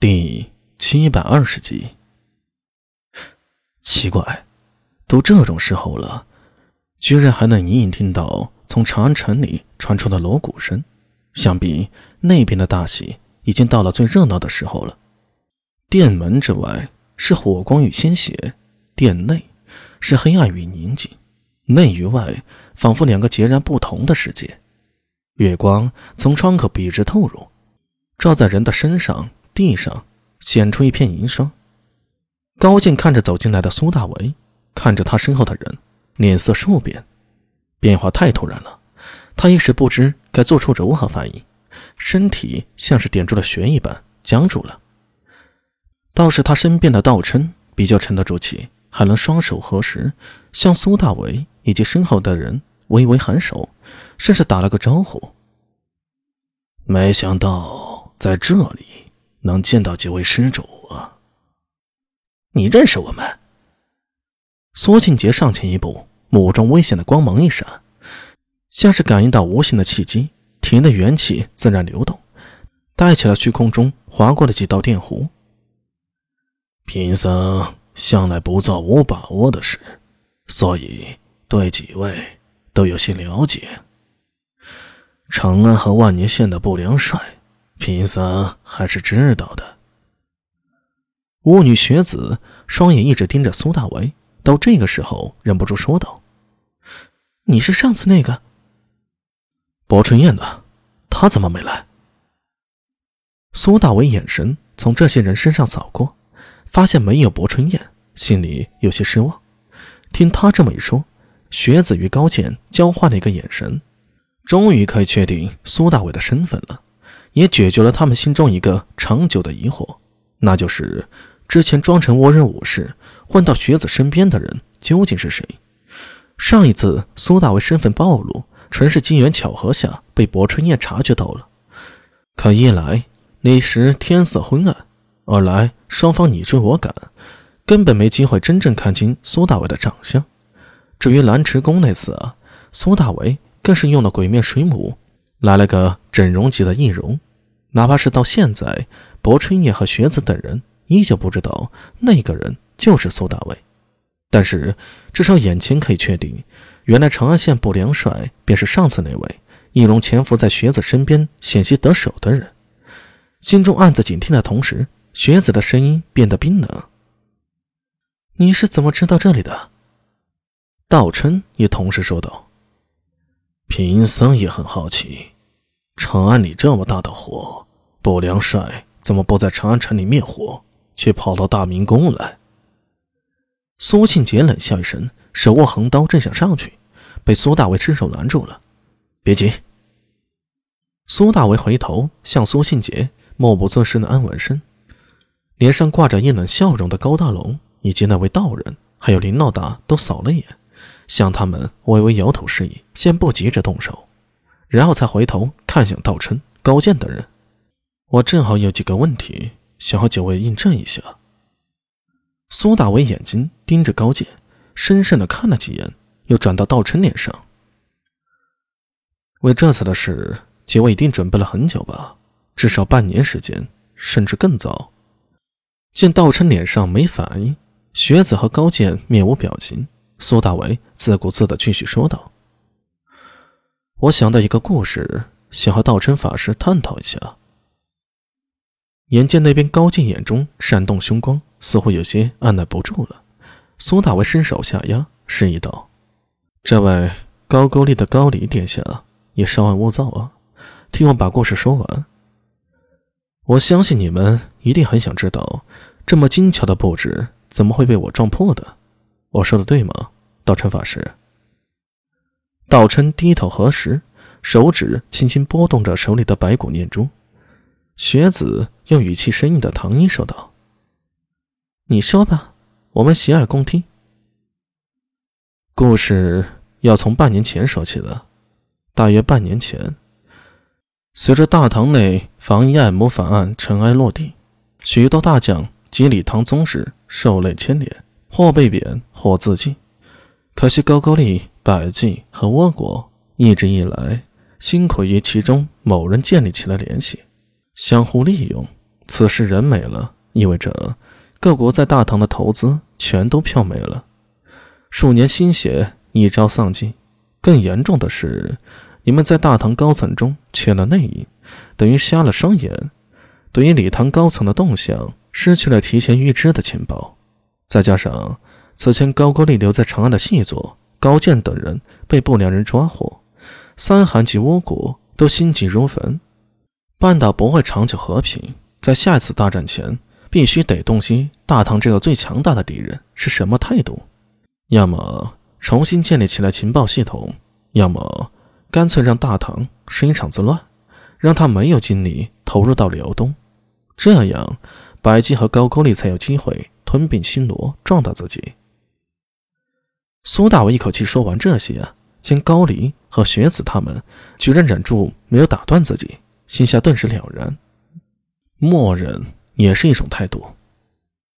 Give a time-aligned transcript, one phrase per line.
[0.00, 1.96] 第七百二十集。
[3.82, 4.46] 奇怪，
[5.08, 6.24] 都这种时候了，
[7.00, 10.84] 居然还能隐隐听到从长安城里传出的锣鼓声，
[11.34, 11.90] 想必
[12.20, 14.96] 那边的大喜已经到了最热闹的时候了。
[15.88, 18.54] 殿门之外是火光与鲜血，
[18.94, 19.48] 殿内
[19.98, 21.10] 是黑暗与宁静，
[21.64, 22.44] 内与外
[22.76, 24.60] 仿佛两个截然不同的世界。
[25.34, 27.48] 月光从窗口笔直透入，
[28.16, 29.28] 照在人的身上。
[29.58, 30.04] 地上
[30.38, 31.50] 显出一片银霜。
[32.60, 34.32] 高进看着走进来的苏大为，
[34.72, 35.78] 看着他身后的人，
[36.14, 37.04] 脸色数变，
[37.80, 38.78] 变化太突然了，
[39.34, 41.42] 他一时不知该做出如何反应，
[41.96, 44.78] 身体像是点住了穴一般僵住了。
[46.14, 50.12] 倒是他身边的道琛比较沉得住气，还能双手合十，
[50.52, 53.68] 向苏大为以及身后的人微微颔首，
[54.18, 55.32] 甚至打了个招呼。
[56.84, 59.07] 没想到在这里。
[59.48, 61.16] 能见到几位施主啊？
[62.52, 63.38] 你认识我们？
[64.74, 67.66] 苏庆杰上前一步，目中危险的光芒一闪，
[68.68, 70.28] 像是感应到无形的契机，
[70.60, 72.20] 体内元气自然流动，
[72.94, 75.26] 带起了虚空中划过的几道电弧。
[76.84, 79.78] 贫僧向来不做无把握的事，
[80.46, 81.16] 所以
[81.48, 82.14] 对几位
[82.74, 83.66] 都有些了解。
[85.30, 87.37] 长安和万年县的不良帅。
[87.78, 89.78] 贫僧还是知道的。
[91.44, 94.12] 巫女学子双眼一直盯着苏大为，
[94.42, 96.22] 到这个时候忍不住说道
[97.44, 98.42] ：“你是上次那个
[99.86, 100.64] 薄春燕呢？
[101.08, 101.86] 他怎么没来？”
[103.54, 106.16] 苏大为眼神从这些人身上扫过，
[106.66, 109.40] 发现没有薄春燕，心里有些失望。
[110.12, 111.04] 听他这么一说，
[111.50, 113.80] 学子与高健交换了一个眼神，
[114.44, 116.82] 终于可以确定苏大伟的身份了。
[117.32, 119.96] 也解决了他们心中一个长久的疑惑，
[120.40, 121.06] 那就是
[121.46, 122.94] 之前装成倭人武士
[123.26, 125.44] 混到学子身边的人究竟是谁？
[126.36, 131.48] 上一次苏大为身份暴露，纯是机缘巧合下被薄春燕察觉到了。
[132.36, 133.04] 可一来
[133.40, 134.76] 那时天色昏暗，
[135.24, 136.94] 二来双方你追我赶，
[137.66, 140.24] 根本没机会真正看清苏大为的长相。
[140.98, 142.36] 至于蓝池宫那次啊，
[142.70, 144.96] 苏大为更是用了鬼面水母。
[145.40, 147.20] 来了个整容级的易容，
[147.70, 148.86] 哪怕是到现在，
[149.22, 153.56] 薄春叶和学子等人依旧不知道那个人就是苏大伟。
[154.30, 154.74] 但是
[155.12, 156.42] 至少眼前可以确定，
[156.84, 159.40] 原来长安县不良帅便是上次那位
[159.72, 162.52] 易容潜伏在学子身边险些得手的人。
[163.40, 166.82] 心中暗自警惕的同时，学子的声音变得冰冷
[168.36, 169.70] ：“你是怎么知道这里的？”
[170.88, 172.47] 道琛也同时说道。
[173.68, 175.32] 贫僧也很好奇，
[175.96, 177.66] 长安里这么大的火，
[178.02, 180.62] 不良帅怎么不在长安城里灭火，
[180.96, 182.38] 却跑到大明宫来？
[183.78, 186.78] 苏庆杰冷笑一声，手握横刀正想上去，
[187.22, 188.60] 被苏大为伸手拦住了。
[189.22, 189.52] 别急。
[191.06, 194.60] 苏大为回头向苏庆杰默不作声的安稳声，
[195.56, 200.57] 脸上挂着一冷笑容的高大龙以及那位道人，还有林老大都扫了眼。
[201.08, 204.06] 向他们微微摇头示意，先不急着动手，
[204.68, 207.26] 然后才回头看向道琛、高健等人。
[208.10, 211.02] 我正好有几个问题想和九位印证一下。
[212.50, 214.26] 苏大伟眼睛盯着高健，
[214.74, 215.92] 深深的看了几眼，
[216.26, 217.44] 又转到道琛脸上。
[219.40, 222.16] 为这次的事，几位一定准备了很久吧？
[222.56, 224.90] 至少半年时间，甚至更早。
[225.92, 227.56] 见道琛脸上没反应，
[227.92, 229.86] 学子和高健面无表情。
[230.18, 232.32] 苏大为自顾自地继续说道
[234.00, 237.36] ：“我想到一个故事，想和道真法师探讨一下。”
[239.10, 243.22] 眼见那边高进眼中闪动凶光，似乎有些按耐不住了。
[243.78, 245.88] 苏大为伸手下压，示意道
[246.64, 247.10] ：“这位
[247.46, 249.04] 高句丽的高丽殿下
[249.34, 250.32] 也稍安勿躁啊，
[250.90, 252.04] 听我把故事说完。
[253.46, 255.64] 我相信你们一定很想知道，
[256.04, 258.76] 这么精巧的布置怎么会被我撞破的。”
[259.30, 260.07] 我说的对吗，
[260.48, 261.12] 道琛法师？
[262.70, 264.00] 道琛低头核实，
[264.40, 267.06] 手指轻轻拨动着手里的白骨念珠。
[267.96, 270.54] 学子用语气生硬的唐音说道
[271.88, 272.54] ：“你说吧，
[272.92, 273.84] 我们洗耳恭听。”
[275.76, 276.42] 故事
[276.80, 278.22] 要从半年前说起的。
[278.94, 279.96] 大约半年前，
[281.12, 284.32] 随着大唐内防疫按摩法案尘埃落定，
[284.80, 288.02] 许多大将及礼堂宗室受累牵连。
[288.30, 289.76] 或被贬，或自尽。
[290.58, 294.24] 可惜高句丽、百济和倭国一直以来
[294.58, 297.20] 辛苦与其中某人建立起了联系，
[297.76, 298.66] 相互利用，
[299.06, 300.96] 此时人没了，意味着
[301.38, 304.06] 各国在大唐的投资全都票没了，
[304.90, 306.92] 数年心血一朝丧尽。
[307.40, 308.58] 更严重的是，
[309.04, 311.24] 你们在大唐高层中缺了内应，
[311.76, 312.90] 等于瞎了双眼，
[313.52, 317.16] 对于礼堂高层的动向失去了提前预知的情报。
[317.68, 318.40] 再加上
[318.78, 323.18] 此前高句丽留在长安的细作高渐等人被不良人抓获，
[323.76, 326.20] 三韩及倭国都心急如焚。
[326.96, 329.98] 半岛不会长久和平，在下一次大战前，
[330.30, 334.00] 必须得洞悉大唐这个最强大的敌人是什么态度，
[334.68, 337.34] 要么重新建立起来情报系统，
[337.72, 338.30] 要么
[338.70, 340.56] 干脆让大唐生一场子乱，
[341.18, 343.34] 让他没有精力投入到辽东，
[343.96, 344.56] 这样
[345.02, 348.54] 百济和高句丽才有机会吞并新罗，壮大自己。
[350.24, 351.82] 苏大伟一口气说完这些，
[352.20, 354.02] 见高黎和雪子他们
[354.38, 356.18] 居然忍住没有打断自己。
[356.46, 357.56] 心下顿时了然，
[358.58, 359.24] 默认
[359.54, 360.46] 也是一种态度。